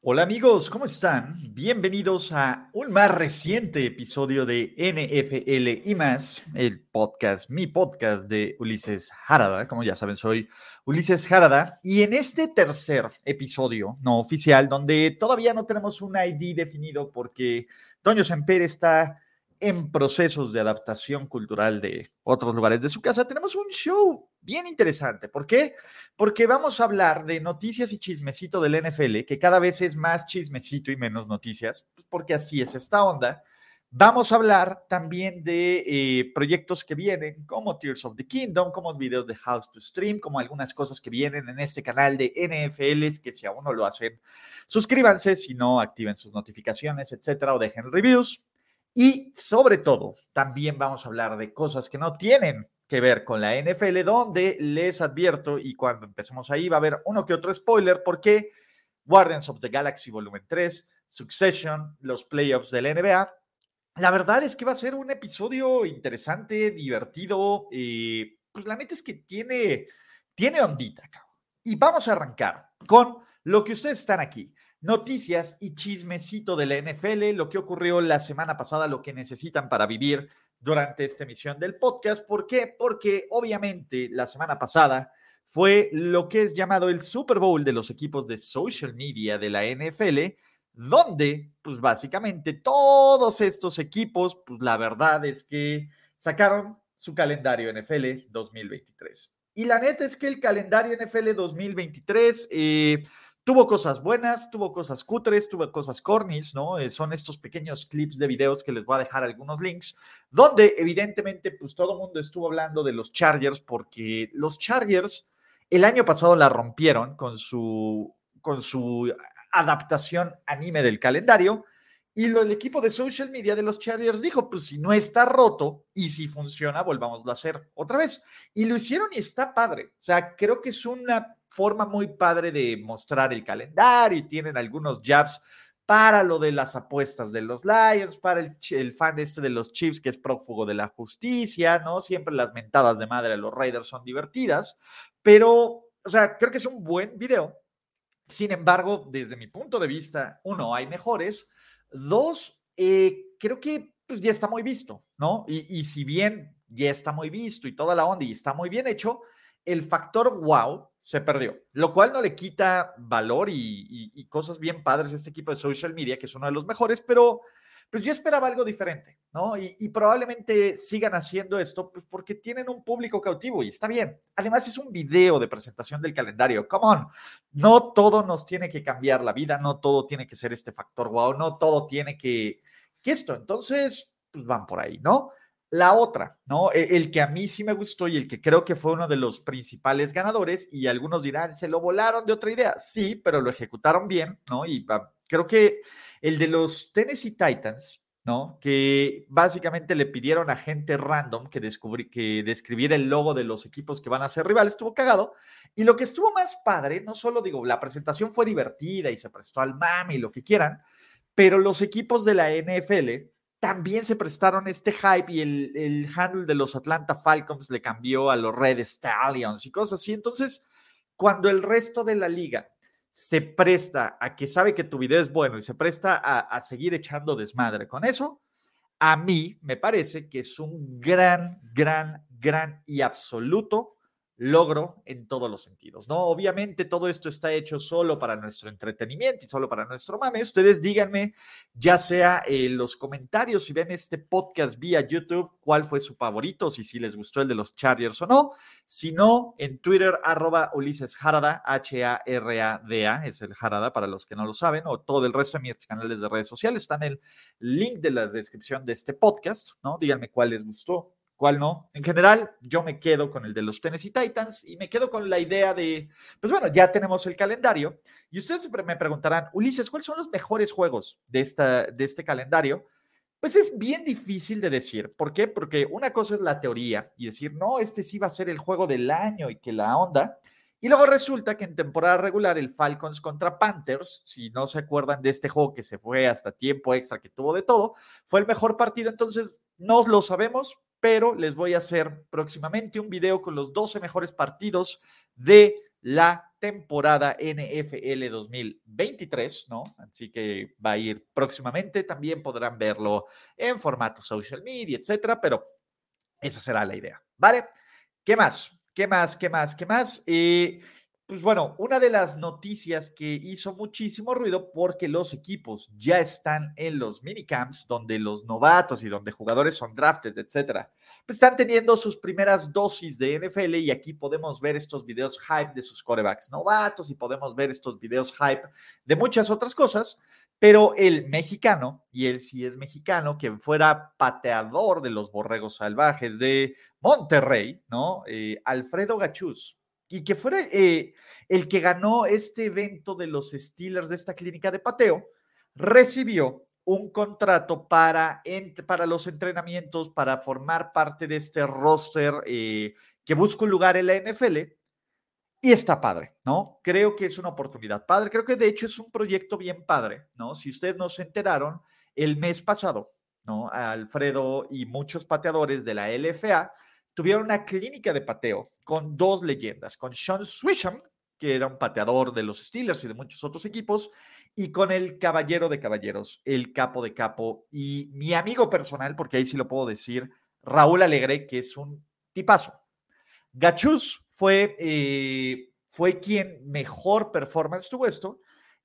[0.00, 1.34] Hola amigos, ¿cómo están?
[1.50, 8.54] Bienvenidos a un más reciente episodio de NFL y más, el podcast, mi podcast de
[8.60, 9.66] Ulises Harada.
[9.66, 10.48] Como ya saben, soy
[10.84, 11.80] Ulises Harada.
[11.82, 17.66] Y en este tercer episodio no oficial, donde todavía no tenemos un ID definido porque
[18.00, 19.18] Toño Semper está
[19.58, 24.66] en procesos de adaptación cultural de otros lugares de su casa, tenemos un show bien
[24.66, 25.28] interesante.
[25.28, 25.74] ¿Por qué?
[26.16, 30.24] Porque vamos a hablar de noticias y chismecito del NFL, que cada vez es más
[30.24, 33.42] chismecito y menos noticias, pues, porque así es esta onda.
[33.90, 38.94] Vamos a hablar también de eh, proyectos que vienen, como Tears of the Kingdom, como
[38.94, 43.20] videos de House to Stream, como algunas cosas que vienen en este canal de NFL,
[43.22, 44.18] que si aún no lo hacen,
[44.66, 48.42] suscríbanse, si no, activen sus notificaciones, etcétera, o dejen reviews.
[48.94, 53.40] Y sobre todo, también vamos a hablar de cosas que no tienen que ver con
[53.40, 57.52] la NFL, donde les advierto, y cuando empecemos ahí va a haber uno que otro
[57.52, 58.52] spoiler, porque
[59.04, 63.34] Guardians of the Galaxy Volumen 3, Succession, los playoffs de la NBA,
[63.96, 68.94] la verdad es que va a ser un episodio interesante, divertido, y pues la neta
[68.94, 69.86] es que tiene,
[70.34, 71.02] tiene ondita.
[71.64, 76.80] Y vamos a arrancar con lo que ustedes están aquí noticias y chismecito de la
[76.80, 80.28] NFL, lo que ocurrió la semana pasada, lo que necesitan para vivir
[80.60, 82.26] durante esta emisión del podcast.
[82.26, 82.74] ¿Por qué?
[82.78, 85.12] Porque obviamente la semana pasada
[85.46, 89.50] fue lo que es llamado el Super Bowl de los equipos de social media de
[89.50, 90.18] la NFL,
[90.72, 98.30] donde, pues básicamente todos estos equipos, pues la verdad es que sacaron su calendario NFL
[98.30, 99.32] 2023.
[99.54, 102.48] Y la neta es que el calendario NFL 2023...
[102.50, 103.04] Eh,
[103.48, 106.78] Tuvo cosas buenas, tuvo cosas cutres, tuvo cosas cornis, ¿no?
[106.78, 109.96] Eh, son estos pequeños clips de videos que les voy a dejar algunos links,
[110.30, 115.26] donde evidentemente pues todo el mundo estuvo hablando de los Chargers porque los Chargers
[115.70, 119.10] el año pasado la rompieron con su, con su
[119.50, 121.64] adaptación anime del calendario
[122.14, 125.24] y lo, el equipo de social media de los Chargers dijo, pues si no está
[125.24, 128.20] roto y si funciona, volvámoslo a hacer otra vez.
[128.52, 129.92] Y lo hicieron y está padre.
[129.96, 134.56] O sea, creo que es una forma muy padre de mostrar el calendario y tienen
[134.56, 135.42] algunos jabs
[135.84, 139.72] para lo de las apuestas de los Lions, para el, el, fan este de los
[139.72, 142.00] Chiefs que es prófugo de la justicia, ¿no?
[142.00, 144.76] Siempre las mentadas de madre de los Raiders son divertidas,
[145.20, 147.56] pero, o sea, creo que es un buen video.
[148.28, 151.50] Sin embargo, desde mi punto de vista, uno, hay mejores.
[151.90, 155.44] Dos, eh, creo que pues ya está muy visto, ¿no?
[155.48, 158.68] Y, y si bien ya está muy visto y toda la onda y está muy
[158.68, 159.22] bien hecho,
[159.64, 165.12] el factor wow se perdió, lo cual no le quita valor y, cosas bien padres
[165.12, 167.40] a este equipo de social media, que es uno de los mejores, pero
[167.90, 169.56] pues yo esperaba algo diferente, ¿no?
[169.56, 174.20] Y, probablemente sigan haciendo esto pues, porque tienen un público cautivo y está bien.
[174.36, 177.08] Además es un video de presentación del calendario, come on,
[177.52, 181.08] no todo nos tiene que cambiar la vida, no todo tiene que ser este factor
[181.08, 182.60] wow, no todo tiene que,
[183.00, 185.30] que esto, entonces, pues van por ahí, ¿no?
[185.70, 186.72] La otra, ¿no?
[186.72, 189.06] E, el que a mí sí me gustó y el que creo que fue uno
[189.06, 192.76] de los principales ganadores, y algunos dirán, se lo volaron de otra idea.
[192.78, 194.64] Sí, pero lo ejecutaron bien, ¿no?
[194.64, 194.86] Y
[195.28, 195.82] creo que
[196.22, 198.58] el de los Tennessee Titans, ¿no?
[198.60, 203.66] Que básicamente le pidieron a gente random que, descubrí, que describiera el logo de los
[203.66, 205.34] equipos que van a ser rivales, estuvo cagado.
[205.74, 209.30] Y lo que estuvo más padre, no solo digo, la presentación fue divertida y se
[209.30, 210.80] prestó al mami y lo que quieran,
[211.34, 216.46] pero los equipos de la NFL también se prestaron este hype y el, el, handle
[216.46, 220.12] de los Atlanta Falcons le cambió a los Red Stallions y cosas así.
[220.12, 220.64] Entonces,
[221.16, 222.70] cuando el resto de la liga
[223.10, 226.62] se presta a que sabe que tu video es bueno y se presta a, a
[226.62, 228.40] seguir echando desmadre con eso,
[229.00, 233.97] a mí me parece que es un gran, gran, gran y absoluto
[234.38, 236.18] logro en todos los sentidos, ¿no?
[236.26, 240.42] Obviamente todo esto está hecho solo para nuestro entretenimiento y solo para nuestro mame.
[240.42, 241.34] Ustedes díganme,
[241.74, 246.70] ya sea en los comentarios, si ven este podcast vía YouTube, cuál fue su favorito,
[246.70, 248.52] si sí les gustó el de los Chargers o no.
[248.86, 254.46] Si no, en Twitter, arroba Ulises Harada, H-A-R-A-D-A, es el Harada para los que no
[254.46, 257.20] lo saben, o todo el resto de mis canales de redes sociales, está en el
[257.58, 259.98] link de la descripción de este podcast, ¿no?
[260.00, 261.88] Díganme cuál les gustó, ¿Cuál no?
[261.94, 265.30] En general, yo me quedo con el de los Tennessee Titans y me quedo con
[265.30, 266.08] la idea de,
[266.40, 270.72] pues bueno, ya tenemos el calendario y ustedes me preguntarán, Ulises, ¿cuáles son los mejores
[270.72, 272.86] juegos de, esta, de este calendario?
[273.38, 275.14] Pues es bien difícil de decir.
[275.16, 275.46] ¿Por qué?
[275.46, 278.58] Porque una cosa es la teoría y decir, no, este sí va a ser el
[278.58, 280.40] juego del año y que la onda.
[280.80, 285.22] Y luego resulta que en temporada regular el Falcons contra Panthers, si no se acuerdan
[285.22, 287.94] de este juego que se fue hasta tiempo extra, que tuvo de todo,
[288.26, 289.08] fue el mejor partido.
[289.08, 294.00] Entonces, no lo sabemos, pero les voy a hacer próximamente un video con los 12
[294.00, 295.00] mejores partidos
[295.34, 299.84] de la temporada NFL 2023, ¿no?
[299.98, 305.64] Así que va a ir próximamente, también podrán verlo en formato social media, etcétera, pero
[306.40, 307.64] esa será la idea, ¿vale?
[308.24, 308.70] ¿Qué más?
[308.94, 309.36] ¿Qué más?
[309.36, 309.74] ¿Qué más?
[309.74, 310.22] ¿Qué más?
[310.26, 310.80] Eh,
[311.28, 316.72] pues bueno, una de las noticias que hizo muchísimo ruido porque los equipos ya están
[316.74, 320.90] en los minicamps, donde los novatos y donde jugadores son drafted, etcétera,
[321.26, 325.74] pues están teniendo sus primeras dosis de NFL y aquí podemos ver estos videos hype
[325.74, 328.62] de sus corebacks novatos y podemos ver estos videos hype
[329.04, 330.18] de muchas otras cosas,
[330.58, 336.38] pero el mexicano, y él sí es mexicano, quien fuera pateador de los borregos salvajes
[336.38, 338.22] de Monterrey, ¿no?
[338.26, 339.77] Eh, Alfredo Gachús
[340.08, 341.14] y que fuera eh,
[341.48, 345.28] el que ganó este evento de los Steelers de esta clínica de pateo,
[345.74, 348.42] recibió un contrato para,
[348.86, 352.94] para los entrenamientos, para formar parte de este roster eh,
[353.24, 354.58] que busca un lugar en la NFL.
[355.60, 356.80] Y está padre, ¿no?
[356.82, 358.30] Creo que es una oportunidad padre.
[358.30, 360.54] Creo que de hecho es un proyecto bien padre, ¿no?
[360.54, 361.82] Si ustedes no se enteraron,
[362.14, 363.12] el mes pasado,
[363.44, 363.68] ¿no?
[363.70, 366.72] Alfredo y muchos pateadores de la LFA
[367.18, 371.02] tuvieron una clínica de pateo con dos leyendas, con Sean Swisham,
[371.36, 374.12] que era un pateador de los Steelers y de muchos otros equipos,
[374.54, 379.36] y con el caballero de caballeros, el capo de capo y mi amigo personal, porque
[379.36, 380.30] ahí sí lo puedo decir,
[380.62, 382.72] Raúl Alegre, que es un tipazo.
[383.52, 388.38] Gachus fue, eh, fue quien mejor performance tuvo esto,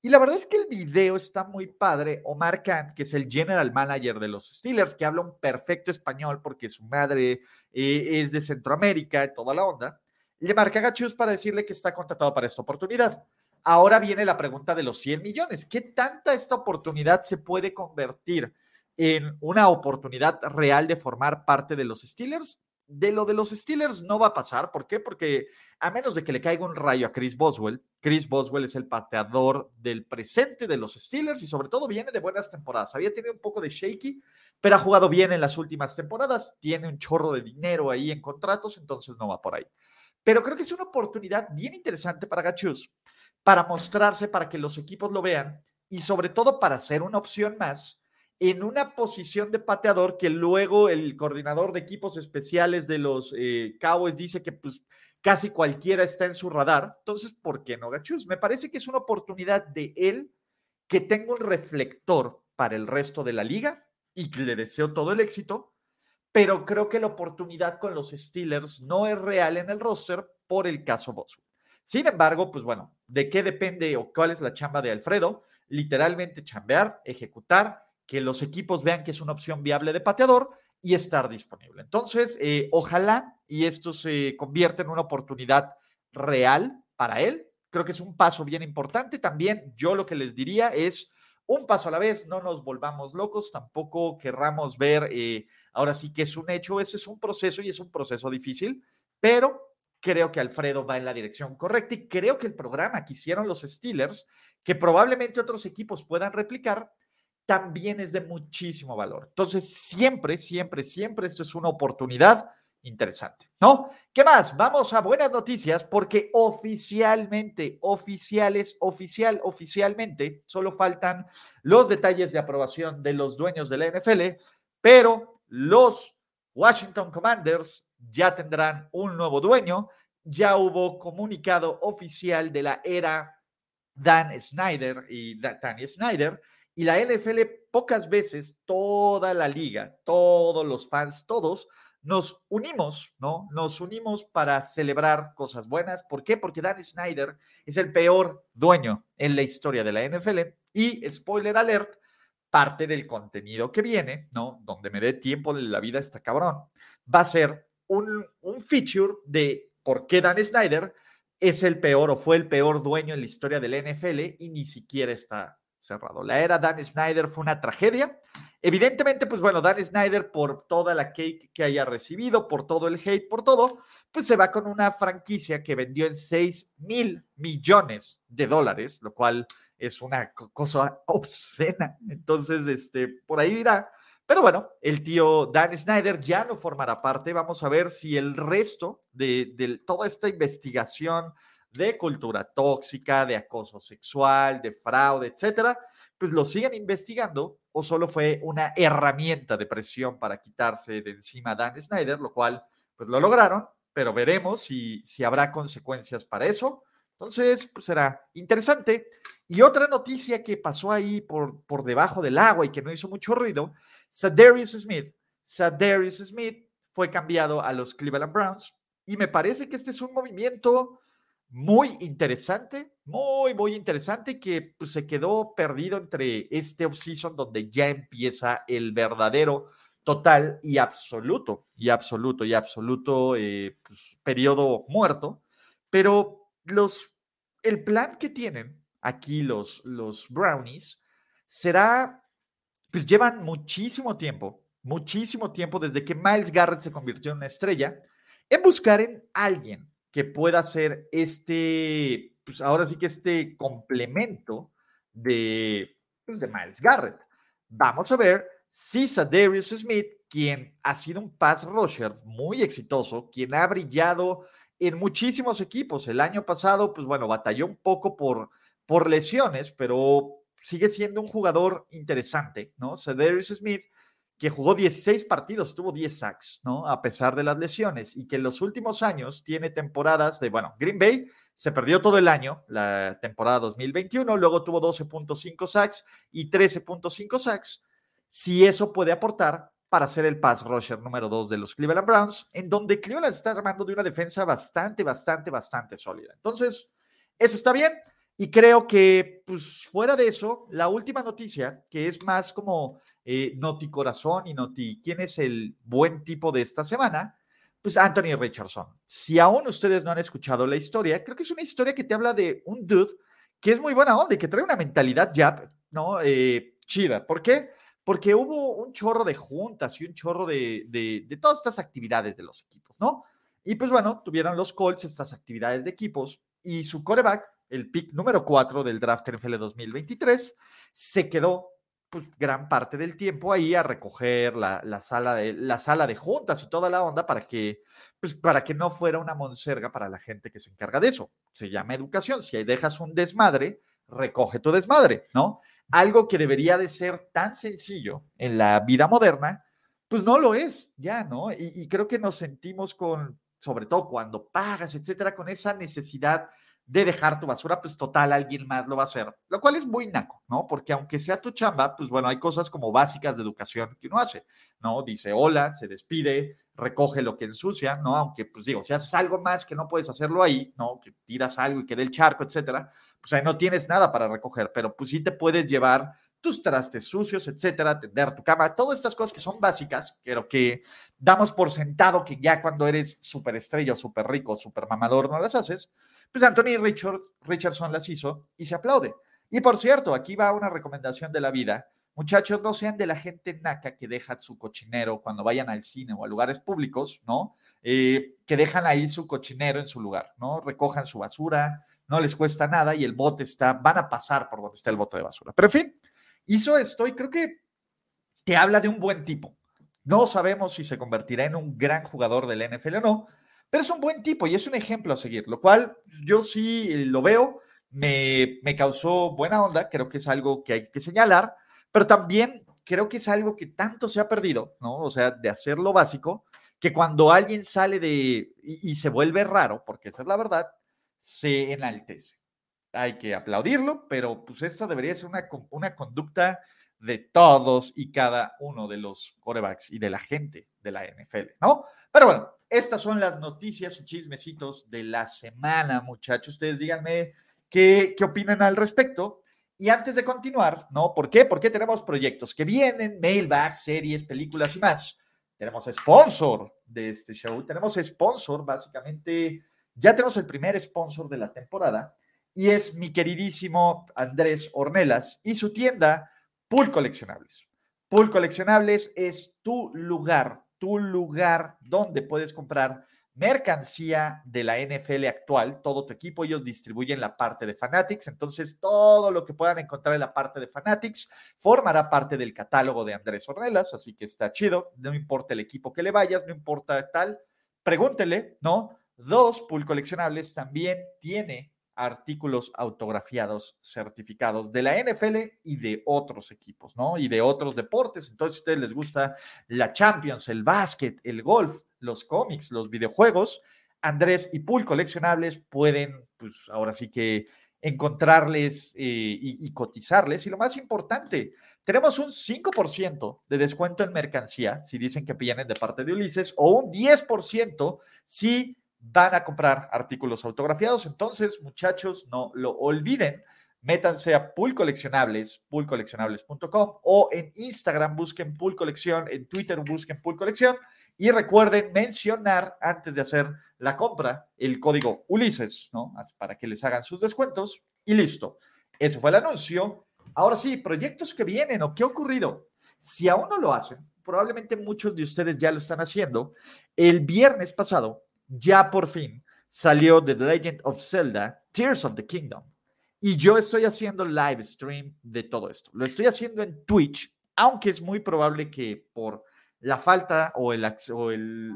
[0.05, 2.21] y la verdad es que el video está muy padre.
[2.25, 6.41] Omar Khan, que es el general manager de los Steelers, que habla un perfecto español
[6.41, 7.39] porque su madre
[7.71, 10.01] eh, es de Centroamérica y toda la onda,
[10.39, 13.23] le marca a Gachus para decirle que está contratado para esta oportunidad.
[13.63, 15.65] Ahora viene la pregunta de los 100 millones.
[15.65, 18.53] ¿Qué tanta esta oportunidad se puede convertir
[18.97, 22.61] en una oportunidad real de formar parte de los Steelers?
[22.88, 24.71] De lo de los Steelers no va a pasar.
[24.71, 25.00] ¿Por qué?
[25.00, 25.47] Porque
[25.80, 28.88] a menos de que le caiga un rayo a Chris Boswell, Chris Boswell es el
[28.88, 32.94] pateador del presente de los Steelers y sobre todo viene de buenas temporadas.
[32.95, 34.21] Había tenido un poco de shaky,
[34.59, 36.57] pero ha jugado bien en las últimas temporadas.
[36.59, 39.65] Tiene un chorro de dinero ahí en contratos, entonces no va por ahí.
[40.24, 42.91] Pero creo que es una oportunidad bien interesante para Gachus,
[43.44, 47.57] para mostrarse, para que los equipos lo vean y sobre todo para ser una opción
[47.59, 48.02] más
[48.49, 53.77] en una posición de pateador que luego el coordinador de equipos especiales de los eh,
[53.79, 54.83] Cowboys dice que pues
[55.21, 56.97] casi cualquiera está en su radar.
[56.99, 58.27] Entonces, ¿por qué no, Gachus?
[58.27, 60.33] Me parece que es una oportunidad de él
[60.87, 65.13] que tenga un reflector para el resto de la liga y que le deseo todo
[65.13, 65.73] el éxito,
[66.33, 70.67] pero creo que la oportunidad con los Steelers no es real en el roster por
[70.67, 71.47] el caso Boswell.
[71.85, 75.43] Sin embargo, pues bueno, ¿de qué depende o cuál es la chamba de Alfredo?
[75.69, 80.51] Literalmente chambear, ejecutar que los equipos vean que es una opción viable de pateador
[80.81, 81.81] y estar disponible.
[81.81, 85.75] Entonces, eh, ojalá y esto se convierta en una oportunidad
[86.11, 87.47] real para él.
[87.69, 89.17] Creo que es un paso bien importante.
[89.19, 91.09] También yo lo que les diría es
[91.45, 96.13] un paso a la vez, no nos volvamos locos, tampoco querramos ver, eh, ahora sí
[96.13, 98.83] que es un hecho, ese es un proceso y es un proceso difícil,
[99.19, 103.13] pero creo que Alfredo va en la dirección correcta y creo que el programa que
[103.13, 104.27] hicieron los Steelers,
[104.63, 106.91] que probablemente otros equipos puedan replicar,
[107.45, 109.27] también es de muchísimo valor.
[109.29, 112.49] Entonces, siempre, siempre, siempre esto es una oportunidad
[112.83, 113.89] interesante, ¿no?
[114.11, 114.55] ¿Qué más?
[114.57, 121.25] Vamos a buenas noticias porque oficialmente, oficiales, oficial, oficialmente, solo faltan
[121.62, 124.21] los detalles de aprobación de los dueños de la NFL,
[124.81, 126.13] pero los
[126.53, 129.89] Washington Commanders ya tendrán un nuevo dueño.
[130.23, 133.39] Ya hubo comunicado oficial de la era
[133.93, 136.41] Dan Snyder y Danny Snyder
[136.75, 137.39] y la NFL
[137.72, 141.68] pocas veces, toda la liga, todos los fans, todos,
[142.03, 143.48] nos unimos, ¿no?
[143.51, 146.03] Nos unimos para celebrar cosas buenas.
[146.03, 146.38] ¿Por qué?
[146.38, 150.39] Porque Dan Snyder es el peor dueño en la historia de la NFL
[150.74, 151.96] y, spoiler alert,
[152.50, 154.60] parte del contenido que viene, ¿no?
[154.63, 156.58] Donde me dé tiempo de la vida está cabrón,
[157.13, 160.94] va a ser un, un feature de por qué Dan Snyder
[161.39, 164.50] es el peor o fue el peor dueño en la historia de la NFL y
[164.50, 166.23] ni siquiera está cerrado.
[166.23, 168.17] La era Dan Snyder fue una tragedia.
[168.61, 172.95] Evidentemente, pues bueno, Dan Snyder, por toda la cake que haya recibido, por todo el
[172.95, 173.79] hate, por todo,
[174.11, 179.13] pues se va con una franquicia que vendió en 6 mil millones de dólares, lo
[179.13, 179.45] cual
[179.77, 181.97] es una cosa obscena.
[182.09, 183.91] Entonces, este, por ahí irá.
[184.25, 187.33] Pero bueno, el tío Dan Snyder ya no formará parte.
[187.33, 191.33] Vamos a ver si el resto de, de toda esta investigación
[191.74, 195.77] de cultura tóxica, de acoso sexual, de fraude, etcétera,
[196.18, 201.51] pues lo siguen investigando o solo fue una herramienta de presión para quitarse de encima
[201.51, 202.63] a Dan Snyder, lo cual
[202.96, 206.84] pues lo lograron, pero veremos si, si habrá consecuencias para eso.
[207.13, 209.10] Entonces, pues será interesante.
[209.48, 213.10] Y otra noticia que pasó ahí por, por debajo del agua y que no hizo
[213.10, 213.74] mucho ruido,
[214.10, 215.13] Sadarius Smith.
[215.42, 218.74] Sadarius Smith fue cambiado a los Cleveland Browns
[219.06, 221.01] y me parece que este es un movimiento
[221.53, 227.89] muy interesante, muy, muy interesante que pues, se quedó perdido entre este offseason donde ya
[227.89, 229.69] empieza el verdadero,
[230.01, 235.43] total y absoluto, y absoluto, y absoluto eh, pues, periodo muerto.
[235.91, 237.13] Pero los,
[237.62, 241.05] el plan que tienen aquí los, los Brownies
[241.45, 242.27] será,
[242.89, 248.01] pues llevan muchísimo tiempo, muchísimo tiempo desde que Miles Garrett se convirtió en una estrella,
[248.50, 254.72] en buscar en alguien que pueda ser este, pues ahora sí que este complemento
[255.12, 257.20] de, pues de Miles Garrett.
[257.67, 263.55] Vamos a ver si Darius Smith, quien ha sido un pass rusher muy exitoso, quien
[263.55, 264.46] ha brillado
[264.77, 266.08] en muchísimos equipos.
[266.08, 268.51] El año pasado, pues bueno, batalló un poco por,
[268.86, 272.93] por lesiones, pero sigue siendo un jugador interesante, ¿no?
[272.98, 273.82] Darius Smith
[274.43, 276.85] que jugó 16 partidos, tuvo 10 sacks, ¿no?
[276.85, 280.75] A pesar de las lesiones y que en los últimos años tiene temporadas de, bueno,
[280.77, 286.50] Green Bay se perdió todo el año, la temporada 2021, luego tuvo 12.5 sacks y
[286.51, 287.85] 13.5 sacks.
[288.27, 292.50] Si eso puede aportar para ser el pass rusher número 2 de los Cleveland Browns,
[292.51, 296.33] en donde Cleveland está armando de una defensa bastante, bastante, bastante sólida.
[296.33, 296.89] Entonces,
[297.39, 297.93] eso está bien.
[298.37, 303.53] Y creo que, pues fuera de eso, la última noticia, que es más como eh,
[303.57, 307.37] Noti Corazón y Noti, ¿quién es el buen tipo de esta semana?
[307.81, 308.87] Pues Anthony Richardson.
[309.05, 312.13] Si aún ustedes no han escuchado la historia, creo que es una historia que te
[312.13, 313.13] habla de un dude
[313.59, 316.19] que es muy buena onda y que trae una mentalidad ya, ¿no?
[316.21, 317.25] Eh, chida.
[317.25, 317.69] ¿Por qué?
[318.03, 322.35] Porque hubo un chorro de juntas y un chorro de, de, de todas estas actividades
[322.35, 323.23] de los equipos, ¿no?
[323.63, 328.13] Y pues bueno, tuvieron los Colts estas actividades de equipos y su coreback el pick
[328.13, 330.55] número 4 del draft NFL 2023,
[330.91, 331.74] se quedó
[332.13, 336.62] pues, gran parte del tiempo ahí a recoger la, sala de, la sala de juntas
[336.62, 337.82] y toda la onda para que,
[338.20, 341.32] pues, para que no fuera una monserga para la gente que se encarga de eso.
[341.51, 342.39] Se llama educación.
[342.39, 345.62] Si dejas un desmadre, recoge tu desmadre, ¿no?
[345.89, 349.65] Algo que debería de ser tan sencillo en la vida moderna,
[350.08, 351.51] pues no lo es, ya, ¿no?
[351.51, 356.48] Y, y creo que nos sentimos con, sobre todo cuando pagas, etcétera, con esa necesidad
[356.85, 359.85] de dejar tu basura, pues total, alguien más lo va a hacer, lo cual es
[359.85, 360.67] muy naco, ¿no?
[360.67, 364.17] Porque aunque sea tu chamba, pues bueno, hay cosas como básicas de educación que uno
[364.17, 364.45] hace,
[364.81, 365.01] ¿no?
[365.01, 368.15] Dice hola, se despide, recoge lo que ensucia, ¿no?
[368.15, 370.99] Aunque, pues digo, si haces algo más que no puedes hacerlo ahí, ¿no?
[371.01, 374.71] Que tiras algo y quede el charco, etcétera, pues ahí no tienes nada para recoger,
[374.73, 376.11] pero pues sí te puedes llevar
[376.41, 380.83] tus trastes sucios, etcétera, tender tu cama, todas estas cosas que son básicas, pero que
[381.17, 385.55] damos por sentado que ya cuando eres súper estrella, súper rico, súper mamador, no las
[385.55, 385.93] haces,
[386.33, 389.13] pues Anthony Richards, Richardson las hizo y se aplaude.
[389.51, 391.87] Y por cierto, aquí va una recomendación de la vida.
[392.15, 396.13] Muchachos, no sean de la gente naca que deja su cochinero cuando vayan al cine
[396.13, 397.55] o a lugares públicos, ¿no?
[397.83, 400.59] Eh, que dejan ahí su cochinero en su lugar, ¿no?
[400.59, 404.59] Recojan su basura, no les cuesta nada y el bote está, van a pasar por
[404.59, 405.53] donde está el bote de basura.
[405.53, 405.99] Pero en fin,
[406.47, 407.61] hizo esto y creo que
[408.43, 409.55] te habla de un buen tipo.
[410.03, 413.27] No sabemos si se convertirá en un gran jugador del NFL o no,
[413.74, 417.06] pero es un buen tipo y es un ejemplo a seguir, lo cual yo sí
[417.06, 421.56] lo veo, me, me causó buena onda, creo que es algo que hay que señalar,
[421.92, 425.00] pero también creo que es algo que tanto se ha perdido, ¿no?
[425.00, 426.46] O sea, de hacer lo básico,
[426.77, 430.68] que cuando alguien sale de y, se vuelve raro, porque esa es la verdad,
[431.20, 432.36] se enaltece
[432.92, 436.60] hay que aplaudirlo, pero pues esta debería ser una, una conducta
[437.03, 441.55] de todos y cada uno de los corebacks y de la gente de la NFL,
[441.62, 441.86] ¿no?
[442.12, 446.53] Pero bueno, estas son las noticias y chismecitos de la semana, muchachos.
[446.53, 447.33] Ustedes díganme
[447.69, 449.41] qué, qué opinan al respecto.
[449.77, 451.13] Y antes de continuar, ¿no?
[451.13, 451.45] ¿Por qué?
[451.45, 455.17] Porque tenemos proyectos que vienen, mailbag, series, películas y más.
[455.57, 457.65] Tenemos sponsor de este show.
[457.65, 462.15] Tenemos sponsor, básicamente, ya tenemos el primer sponsor de la temporada
[462.53, 466.29] y es mi queridísimo Andrés Ornelas y su tienda
[466.74, 467.70] Pool Coleccionables.
[468.10, 475.84] Pool Coleccionables es tu lugar, tu lugar donde puedes comprar mercancía de la NFL actual,
[475.84, 480.15] todo tu equipo, ellos distribuyen la parte de Fanatics, entonces todo lo que puedan encontrar
[480.15, 484.51] en la parte de Fanatics formará parte del catálogo de Andrés Ornelas, así que está
[484.51, 487.38] chido, no importa el equipo que le vayas, no importa tal,
[487.84, 489.00] pregúntele, ¿no?
[489.15, 496.95] Dos, Pool Coleccionables también tiene artículos autografiados certificados de la NFL y de otros equipos,
[496.97, 497.17] ¿no?
[497.17, 498.29] Y de otros deportes.
[498.29, 499.35] Entonces, si a ustedes les gusta
[499.67, 503.62] la Champions, el básquet, el golf, los cómics, los videojuegos,
[504.01, 507.47] Andrés y Pool Coleccionables pueden, pues ahora sí que
[507.83, 510.47] encontrarles eh, y, cotizarles.
[510.47, 515.67] Y lo más importante, tenemos un 5% de descuento en mercancía si dicen que vienen
[515.67, 521.05] de parte de Ulises o un 10% si van a comprar artículos autografiados.
[521.05, 523.43] Entonces, muchachos, no lo olviden.
[523.81, 530.38] Métanse a Pool Coleccionables, poolcoleccionables.com o en Instagram busquen Pool Colección, en Twitter busquen Pool
[530.38, 530.77] Colección
[531.17, 536.13] y recuerden mencionar antes de hacer la compra el código Ulises, ¿no?
[536.38, 538.57] Para que les hagan sus descuentos y listo.
[538.98, 540.05] Ese fue el anuncio.
[540.33, 542.69] Ahora sí, proyectos que vienen o qué ha ocurrido.
[543.01, 546.53] Si aún no lo hacen, probablemente muchos de ustedes ya lo están haciendo.
[546.95, 552.63] El viernes pasado, ya por fin, salió The Legend of Zelda, Tears of the Kingdom.
[553.19, 555.89] Y yo estoy haciendo live stream de todo esto.
[555.93, 559.43] Lo estoy haciendo en Twitch, aunque es muy probable que por
[559.79, 560.83] la falta o, el,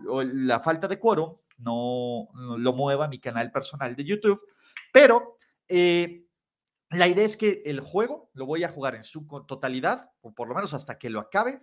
[0.07, 4.41] o, la falta de quórum no, lo mueva mi canal personal de YouTube,
[4.91, 6.25] pero eh,
[6.91, 10.47] la idea es que el juego lo voy a jugar en su totalidad, o por
[10.47, 11.61] lo menos hasta que lo acabe,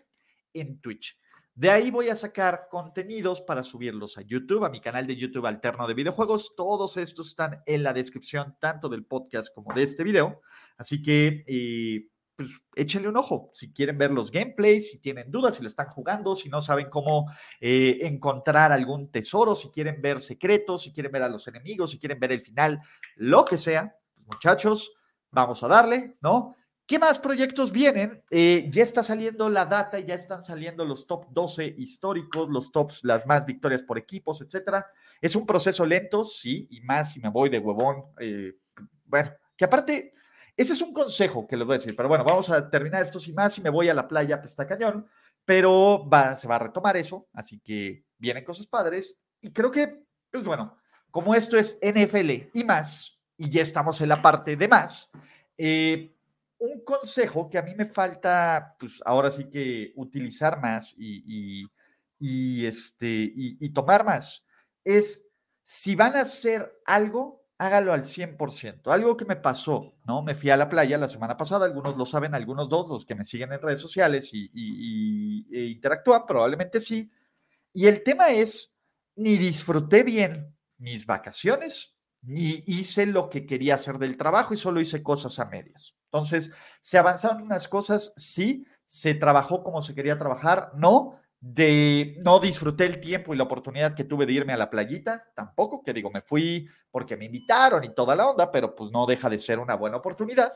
[0.53, 1.19] en Twitch.
[1.57, 5.47] De ahí voy a sacar contenidos para subirlos a YouTube, a mi canal de YouTube
[5.47, 6.55] alterno de videojuegos.
[6.57, 10.41] Todos estos están en la descripción, tanto del podcast como de este video.
[10.77, 15.55] Así que eh, pues échenle un ojo si quieren ver los gameplays, si tienen dudas,
[15.55, 17.31] si lo están jugando, si no saben cómo
[17.61, 22.01] eh, encontrar algún tesoro, si quieren ver secretos, si quieren ver a los enemigos, si
[22.01, 22.81] quieren ver el final,
[23.15, 24.93] lo que sea, pues, muchachos,
[25.31, 26.57] vamos a darle, ¿no?
[26.87, 28.23] ¿Qué más proyectos vienen?
[28.31, 33.01] Eh, ya está saliendo la data, ya están saliendo los top 12 históricos, los tops,
[33.05, 34.87] las más victorias por equipos, etcétera.
[35.19, 38.05] Es un proceso lento, sí, y más si me voy de huevón.
[38.21, 38.59] Eh,
[39.07, 40.13] bueno, que aparte,
[40.55, 43.19] ese es un consejo que les voy a decir, pero bueno, vamos a terminar esto
[43.19, 43.55] sin más.
[43.55, 45.07] Si me voy a la playa, pues está cañón,
[45.43, 49.19] pero va, se va a retomar eso, así que vienen cosas padres.
[49.41, 50.77] Y creo que, pues bueno,
[51.11, 55.11] como esto es NFL y más, y ya estamos en la parte de más,
[55.57, 56.14] eh,
[56.65, 61.67] un consejo que a mí me falta, pues ahora sí que utilizar más y,
[62.19, 64.45] y, este, y tomar más,
[64.85, 65.27] es
[65.63, 68.93] si van a hacer algo, hágalo al 100%.
[68.93, 70.23] Algo que me pasó, ¿no?
[70.23, 73.15] Me fui a la playa la semana pasada, algunos lo saben, algunos dos, los que
[73.15, 77.11] me siguen en redes sociales y, e interactúan, probablemente sí.
[77.73, 78.77] Y el tema es,
[79.17, 81.94] ni disfruté bien mis vacaciones,
[82.25, 85.95] ni hice lo que quería hacer del trabajo y solo hice cosas a medias.
[86.07, 88.13] Entonces, ¿se avanzaron unas cosas?
[88.17, 88.67] Sí.
[88.87, 90.73] ¿Se trabajó como se quería trabajar?
[90.75, 94.71] No de no disfruté el tiempo y la oportunidad que tuve de irme a la
[94.71, 98.91] playita, tampoco, que digo, me fui porque me invitaron y toda la onda, pero pues
[98.91, 100.55] no deja de ser una buena oportunidad.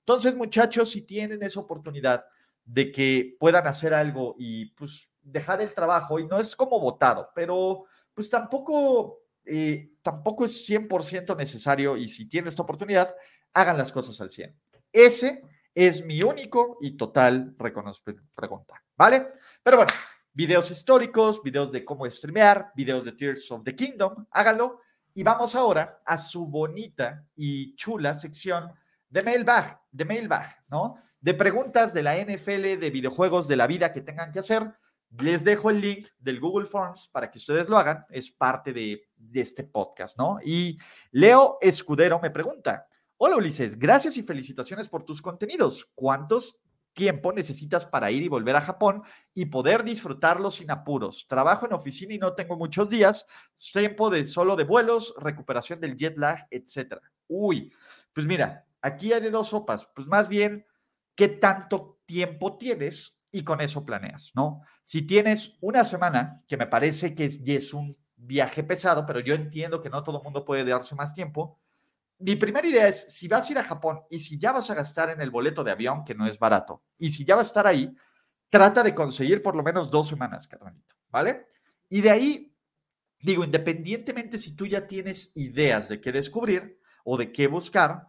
[0.00, 2.26] Entonces, muchachos, si tienen esa oportunidad
[2.64, 7.30] de que puedan hacer algo y pues dejar el trabajo, y no es como votado,
[7.34, 13.14] pero pues tampoco, eh, tampoco es 100% necesario y si tienen esta oportunidad,
[13.54, 14.54] hagan las cosas al 100.
[14.92, 15.42] Ese
[15.74, 19.28] es mi único y total pregunta, ¿vale?
[19.62, 19.92] Pero bueno,
[20.32, 24.80] videos históricos, videos de cómo streamear, videos de Tears of the Kingdom, háganlo.
[25.14, 28.70] Y vamos ahora a su bonita y chula sección
[29.08, 30.96] de mailbag, de mailbag, ¿no?
[31.20, 34.70] De preguntas de la NFL, de videojuegos, de la vida que tengan que hacer.
[35.10, 38.04] Les dejo el link del Google Forms para que ustedes lo hagan.
[38.10, 40.38] Es parte de, este podcast, ¿no?
[40.44, 40.78] Y
[41.10, 42.86] Leo Escudero me pregunta,
[43.18, 45.88] Hola Ulises, gracias y felicitaciones por tus contenidos.
[45.94, 46.60] ¿Cuántos
[46.96, 49.02] tiempo necesitas para ir y volver a Japón
[49.34, 51.26] y poder disfrutarlo sin apuros.
[51.28, 53.26] Trabajo en oficina y no tengo muchos días,
[53.70, 57.02] tiempo de solo de vuelos, recuperación del jet lag, etcétera.
[57.28, 57.70] Uy,
[58.14, 60.66] pues mira, aquí hay de dos sopas, pues más bien
[61.14, 64.62] qué tanto tiempo tienes y con eso planeas, ¿no?
[64.82, 69.34] Si tienes una semana, que me parece que es, es un viaje pesado, pero yo
[69.34, 71.58] entiendo que no todo el mundo puede darse más tiempo,
[72.18, 74.74] mi primera idea es, si vas a ir a Japón y si ya vas a
[74.74, 77.50] gastar en el boleto de avión, que no es barato, y si ya vas a
[77.50, 77.94] estar ahí,
[78.48, 81.48] trata de conseguir por lo menos dos semanas, carnalito, ¿vale?
[81.90, 82.56] Y de ahí,
[83.20, 88.06] digo, independientemente si tú ya tienes ideas de qué descubrir o de qué buscar,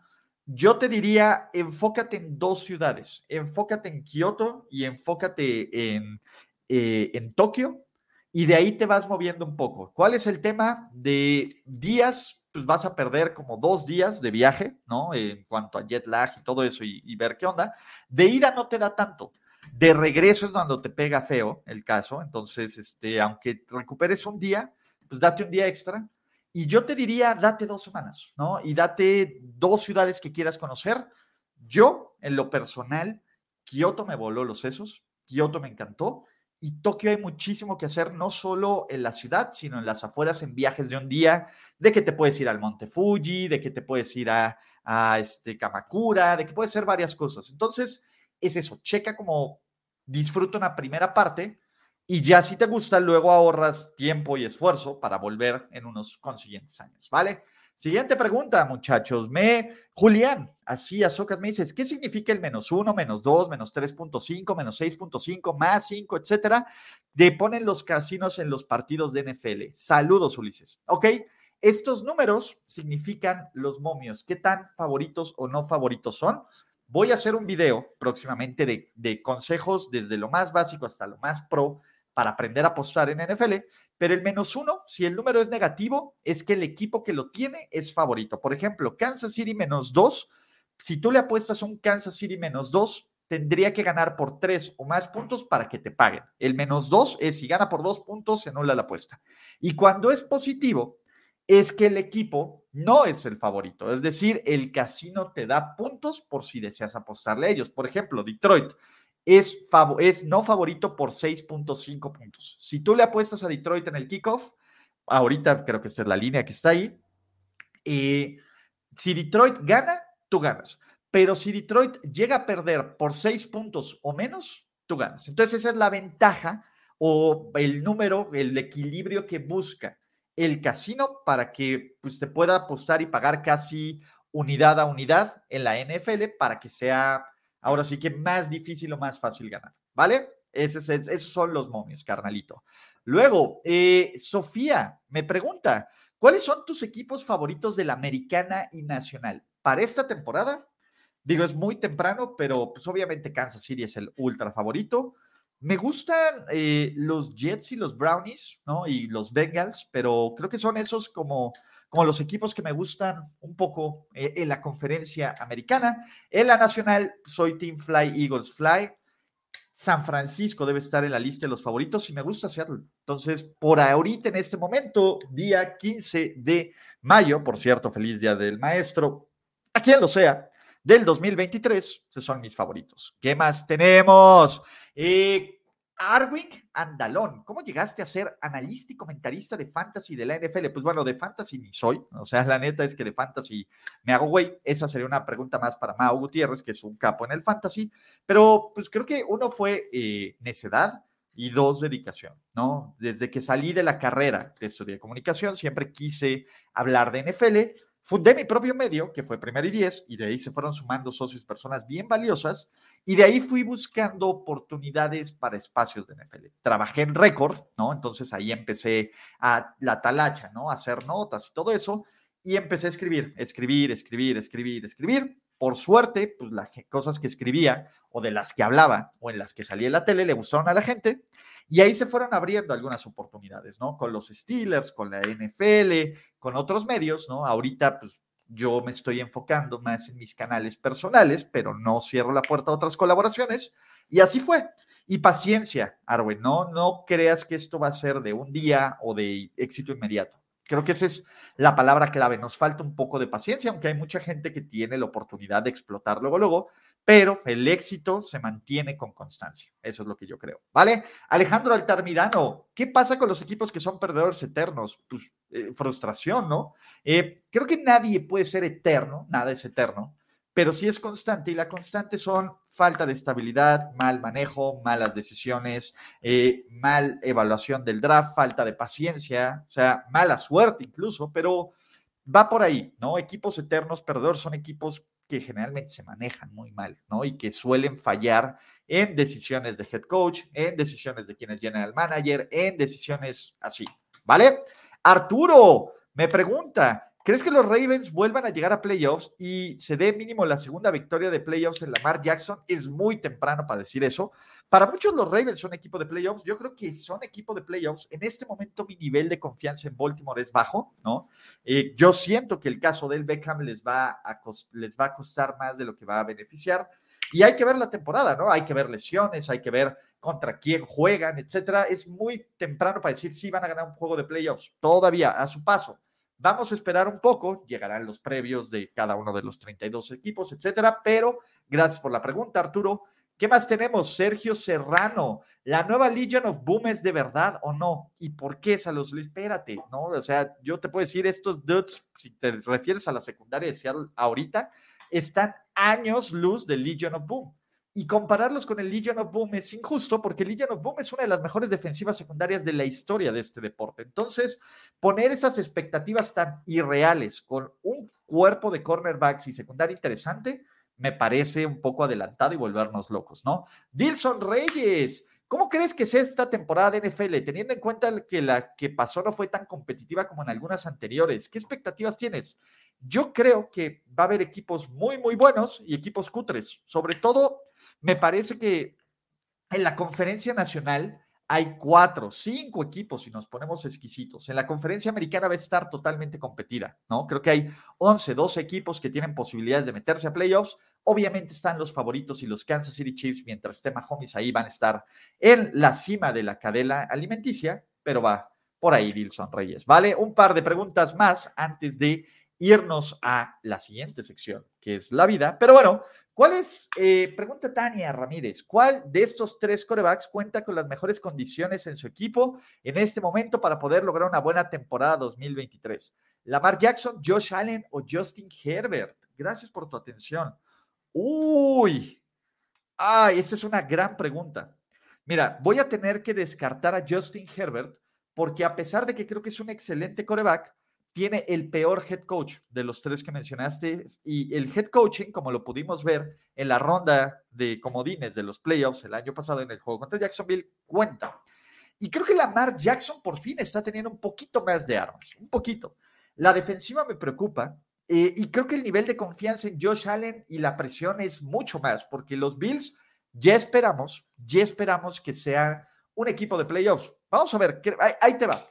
[0.47, 6.21] yo te diría, enfócate en dos ciudades, enfócate en Kioto y enfócate en,
[6.67, 7.83] eh, en Tokio,
[8.31, 9.91] y de ahí te vas moviendo un poco.
[9.93, 14.79] ¿Cuál es el tema de días pues vas a perder como dos días de viaje,
[14.88, 15.13] ¿no?
[15.13, 17.75] En cuanto a jet lag y todo eso y, ver qué onda.
[18.10, 19.31] De ida no te da tanto.
[19.73, 22.19] De regreso es cuando te pega feo el caso.
[22.19, 24.73] Entonces, este, aunque recuperes un día,
[25.07, 26.07] pues date un día extra.
[26.57, 28.59] Y yo te diría, date dos semanas, ¿no?
[28.63, 31.05] Y date dos ciudades que quieras conocer.
[31.55, 33.21] Yo, en lo personal,
[33.63, 36.23] Kioto me voló los sesos, Kioto me encantó
[36.59, 40.41] y Tokio hay muchísimo que hacer, no solo en la ciudad, sino en las afueras,
[40.41, 41.45] en viajes de un día,
[41.77, 45.19] de que te puedes ir al Monte Fuji, de que te puedes ir a, a
[45.19, 47.51] este Kamakura, de que puedes hacer varias cosas.
[47.51, 48.03] Entonces,
[48.41, 49.61] es eso, checa como
[50.07, 51.59] disfruta una primera parte
[52.09, 56.79] y ya si te gusta, luego ahorras tiempo y esfuerzo para volver en unos consiguientes
[56.79, 57.43] años, ¿vale?
[57.77, 59.29] Siguiente pregunta, muchachos.
[59.29, 64.55] Me, Julián, así a me dices, ¿qué significa el menos uno, menos dos, menos 3.5,
[64.55, 66.65] menos 6.5, más 5, etcétera?
[67.13, 69.75] De ponen los casinos en los partidos de NFL.
[69.75, 70.79] Saludos, Ulises.
[70.87, 71.05] Ok,
[71.61, 74.23] estos números significan los momios.
[74.23, 76.41] ¿Qué tan favoritos o no favoritos son?
[76.87, 81.17] Voy a hacer un video próximamente de, de consejos desde lo más básico hasta lo
[81.17, 81.81] más pro
[82.17, 83.53] para aprender a apostar en NFL,
[83.95, 87.30] pero el menos uno, si el número es negativo, es que el equipo que lo
[87.30, 88.41] tiene es favorito.
[88.41, 90.27] Por ejemplo, Kansas City menos dos,
[90.80, 94.86] si tú le apuestas un Kansas City menos dos, tendría que ganar por tres o
[94.86, 96.23] más puntos para que te paguen.
[96.39, 99.21] El menos dos es si gana por dos puntos, se anula la apuesta.
[99.60, 100.97] Y cuando es positivo,
[101.45, 103.93] es que el equipo no es el favorito.
[103.93, 107.69] Es decir, el casino te da puntos por si deseas apostarle a ellos.
[107.69, 108.73] Por ejemplo, Detroit
[109.27, 112.55] es, no favorito por 6.5 puntos.
[112.59, 114.51] Si tú le apuestas a Detroit en el kickoff,
[115.05, 116.97] ahorita creo que es la línea que está ahí,
[117.83, 118.37] eh,
[118.95, 120.79] si Detroit gana, tú ganas.
[121.11, 125.27] Pero si Detroit llega a perder por 6 puntos o menos, tú ganas.
[125.27, 126.63] Entonces esa es la ventaja
[126.97, 129.99] o el número, el equilibrio que busca
[130.37, 135.65] el casino para que pues, te pueda apostar y pagar casi unidad a unidad en
[135.65, 137.25] la NFL para que sea
[137.67, 140.30] Ahora sí que más difícil o más fácil ganar, ¿vale?
[140.53, 140.86] Esos,
[141.21, 142.63] son los momios, carnalito.
[143.03, 149.43] Luego, eh, Sofía me pregunta, ¿cuáles son tus equipos favoritos de la americana y nacional
[149.62, 150.65] para esta temporada?
[151.21, 155.15] Digo, es muy temprano, pero pues obviamente Kansas City es el ultra favorito.
[155.60, 158.88] Me gustan eh, los Jets y los Brownies, ¿no?
[158.88, 161.51] Y los Bengals, pero creo que son esos como
[161.89, 166.06] como los equipos que me gustan un poco eh, en la conferencia americana.
[166.30, 168.91] En la nacional, soy Team Fly, Eagles Fly.
[169.71, 172.80] San Francisco debe estar en la lista de los favoritos y me gusta Seattle.
[173.00, 178.58] Entonces, por ahorita, en este momento, día 15 de mayo, por cierto, feliz día del
[178.60, 179.30] maestro,
[179.73, 180.50] a quien lo sea,
[180.84, 183.15] del 2023, esos son mis favoritos.
[183.21, 184.62] ¿Qué más tenemos?
[184.95, 185.56] Eh,
[185.97, 190.67] Arwin Andalón, ¿cómo llegaste a ser analista y comentarista de fantasy de la NFL?
[190.71, 193.67] Pues bueno, de fantasy ni soy, o sea, la neta es que de fantasy
[194.03, 194.57] me hago güey.
[194.63, 197.91] Esa sería una pregunta más para Mao Gutiérrez, que es un capo en el fantasy,
[198.25, 202.95] pero pues creo que uno fue eh, necedad y dos, dedicación, ¿no?
[202.99, 207.87] Desde que salí de la carrera de estudio comunicación, siempre quise hablar de NFL.
[208.07, 211.11] Fundé mi propio medio, que fue Primer y Diez, y de ahí se fueron sumando
[211.11, 212.71] socios, personas bien valiosas,
[213.03, 216.45] y de ahí fui buscando oportunidades para espacios de NFL.
[216.61, 217.91] Trabajé en Record, ¿no?
[217.91, 220.71] Entonces ahí empecé a la talacha, ¿no?
[220.71, 222.05] A hacer notas y todo eso.
[222.41, 225.41] Y empecé a escribir, escribir, escribir, escribir, escribir.
[225.57, 229.53] Por suerte, pues las cosas que escribía o de las que hablaba o en las
[229.53, 231.25] que salía en la tele le gustaron a la gente.
[231.69, 233.97] Y ahí se fueron abriendo algunas oportunidades, ¿no?
[233.97, 237.45] Con los Steelers, con la NFL, con otros medios, ¿no?
[237.45, 242.41] Ahorita, pues yo me estoy enfocando más en mis canales personales, pero no cierro la
[242.41, 243.73] puerta a otras colaboraciones.
[244.10, 244.65] Y así fue.
[245.06, 249.13] Y paciencia, Arwen, no, no creas que esto va a ser de un día o
[249.13, 250.38] de éxito inmediato.
[250.67, 251.25] Creo que esa es
[251.56, 252.38] la palabra clave.
[252.38, 255.69] Nos falta un poco de paciencia, aunque hay mucha gente que tiene la oportunidad de
[255.69, 256.69] explotar luego, luego,
[257.03, 259.71] pero el éxito se mantiene con constancia.
[259.82, 260.62] Eso es lo que yo creo.
[260.73, 261.06] ¿Vale?
[261.30, 264.99] Alejandro Altarmirano, ¿qué pasa con los equipos que son perdedores eternos?
[265.08, 266.73] Pues eh, frustración, ¿no?
[267.03, 270.17] Eh, creo que nadie puede ser eterno, nada es eterno,
[270.57, 275.93] pero sí es constante y la constante son falta de estabilidad, mal manejo, malas decisiones,
[276.19, 281.73] eh, mal evaluación del draft, falta de paciencia, o sea, mala suerte incluso, pero
[282.35, 283.19] va por ahí, ¿no?
[283.19, 287.23] Equipos eternos perdedores son equipos que generalmente se manejan muy mal, ¿no?
[287.23, 291.93] Y que suelen fallar en decisiones de head coach, en decisiones de quien es general
[291.93, 293.85] manager, en decisiones así,
[294.25, 294.63] ¿vale?
[295.03, 300.13] Arturo me pregunta, ¿crees que los Ravens vuelvan a llegar a playoffs y se dé
[300.13, 302.61] mínimo la segunda victoria de playoffs en Lamar Jackson?
[302.69, 304.31] Es muy temprano para decir eso.
[304.69, 306.45] Para muchos los Ravens son equipo de playoffs.
[306.45, 308.07] Yo creo que son equipo de playoffs.
[308.11, 311.27] En este momento mi nivel de confianza en Baltimore es bajo, ¿no?
[311.65, 315.57] Eh, yo siento que el caso del Beckham les va, a les va a costar
[315.59, 316.89] más de lo que va a beneficiar.
[317.33, 318.49] Y hay que ver la temporada, ¿no?
[318.49, 321.83] Hay que ver lesiones, hay que ver contra quién juegan, etcétera.
[321.83, 324.71] Es muy temprano para decir si van a ganar un juego de playoffs.
[324.79, 325.99] Todavía a su paso.
[326.39, 330.52] Vamos a esperar un poco, llegarán los previos de cada uno de los 32 equipos,
[330.52, 333.04] etcétera, pero gracias por la pregunta, Arturo.
[333.38, 334.15] ¿Qué más tenemos?
[334.15, 335.41] Sergio Serrano.
[335.63, 338.12] ¿La nueva Legion of Boom es de verdad o no?
[338.17, 339.13] ¿Y por qué, Salos?
[339.13, 340.06] Espérate, ¿no?
[340.06, 343.76] O sea, yo te puedo decir, estos dudes, si te refieres a la secundaria de
[343.76, 344.71] Seattle ahorita,
[345.12, 347.56] están años luz de Legion of Boom.
[347.97, 351.23] Y compararlos con el Legion of Boom es injusto porque Legion of Boom es una
[351.23, 354.03] de las mejores defensivas secundarias de la historia de este deporte.
[354.03, 354.60] Entonces,
[354.99, 360.63] poner esas expectativas tan irreales con un cuerpo de cornerbacks y secundaria interesante,
[360.97, 363.65] me parece un poco adelantado y volvernos locos, ¿no?
[363.91, 368.75] Dilson Reyes, ¿cómo crees que sea esta temporada de NFL, teniendo en cuenta que la
[368.75, 371.49] que pasó no fue tan competitiva como en algunas anteriores?
[371.49, 372.60] ¿Qué expectativas tienes?
[372.99, 376.79] Yo creo que va a haber equipos muy, muy buenos y equipos cutres.
[376.86, 377.63] Sobre todo,
[378.01, 378.97] me parece que
[379.69, 384.49] en la conferencia nacional hay cuatro, cinco equipos si nos ponemos exquisitos.
[384.49, 387.25] En la conferencia americana va a estar totalmente competida, ¿no?
[387.25, 390.77] Creo que hay 11, 12 equipos que tienen posibilidades de meterse a playoffs.
[391.03, 394.67] Obviamente están los favoritos y los Kansas City Chiefs, mientras esté Mahomes ahí van a
[394.67, 395.05] estar
[395.39, 400.15] en la cima de la cadena alimenticia, pero va por ahí Dilson Reyes, ¿vale?
[400.15, 402.25] Un par de preguntas más antes de
[402.60, 405.57] irnos a la siguiente sección, que es la vida.
[405.57, 406.03] Pero bueno,
[406.38, 411.19] ¿cuál es, eh, pregunta Tania Ramírez, cuál de estos tres corebacks cuenta con las mejores
[411.19, 416.13] condiciones en su equipo en este momento para poder lograr una buena temporada 2023?
[416.43, 419.17] ¿Lamar Jackson, Josh Allen o Justin Herbert?
[419.36, 420.54] Gracias por tu atención.
[421.12, 422.23] Uy,
[422.97, 424.78] ay, esa es una gran pregunta.
[425.26, 427.97] Mira, voy a tener que descartar a Justin Herbert
[428.36, 430.71] porque a pesar de que creo que es un excelente coreback,
[431.17, 435.51] tiene el peor head coach de los tres que mencionaste y el head coaching, como
[435.51, 439.71] lo pudimos ver en la ronda de comodines de los playoffs el año pasado en
[439.71, 441.41] el juego contra Jacksonville, cuenta.
[441.97, 445.49] Y creo que Lamar Jackson por fin está teniendo un poquito más de armas, un
[445.49, 445.95] poquito.
[446.36, 447.75] La defensiva me preocupa
[448.08, 451.41] eh, y creo que el nivel de confianza en Josh Allen y la presión es
[451.41, 452.93] mucho más, porque los Bills
[453.34, 457.12] ya esperamos, ya esperamos que sea un equipo de playoffs.
[457.32, 457.82] Vamos a ver,
[458.21, 458.69] ahí te va.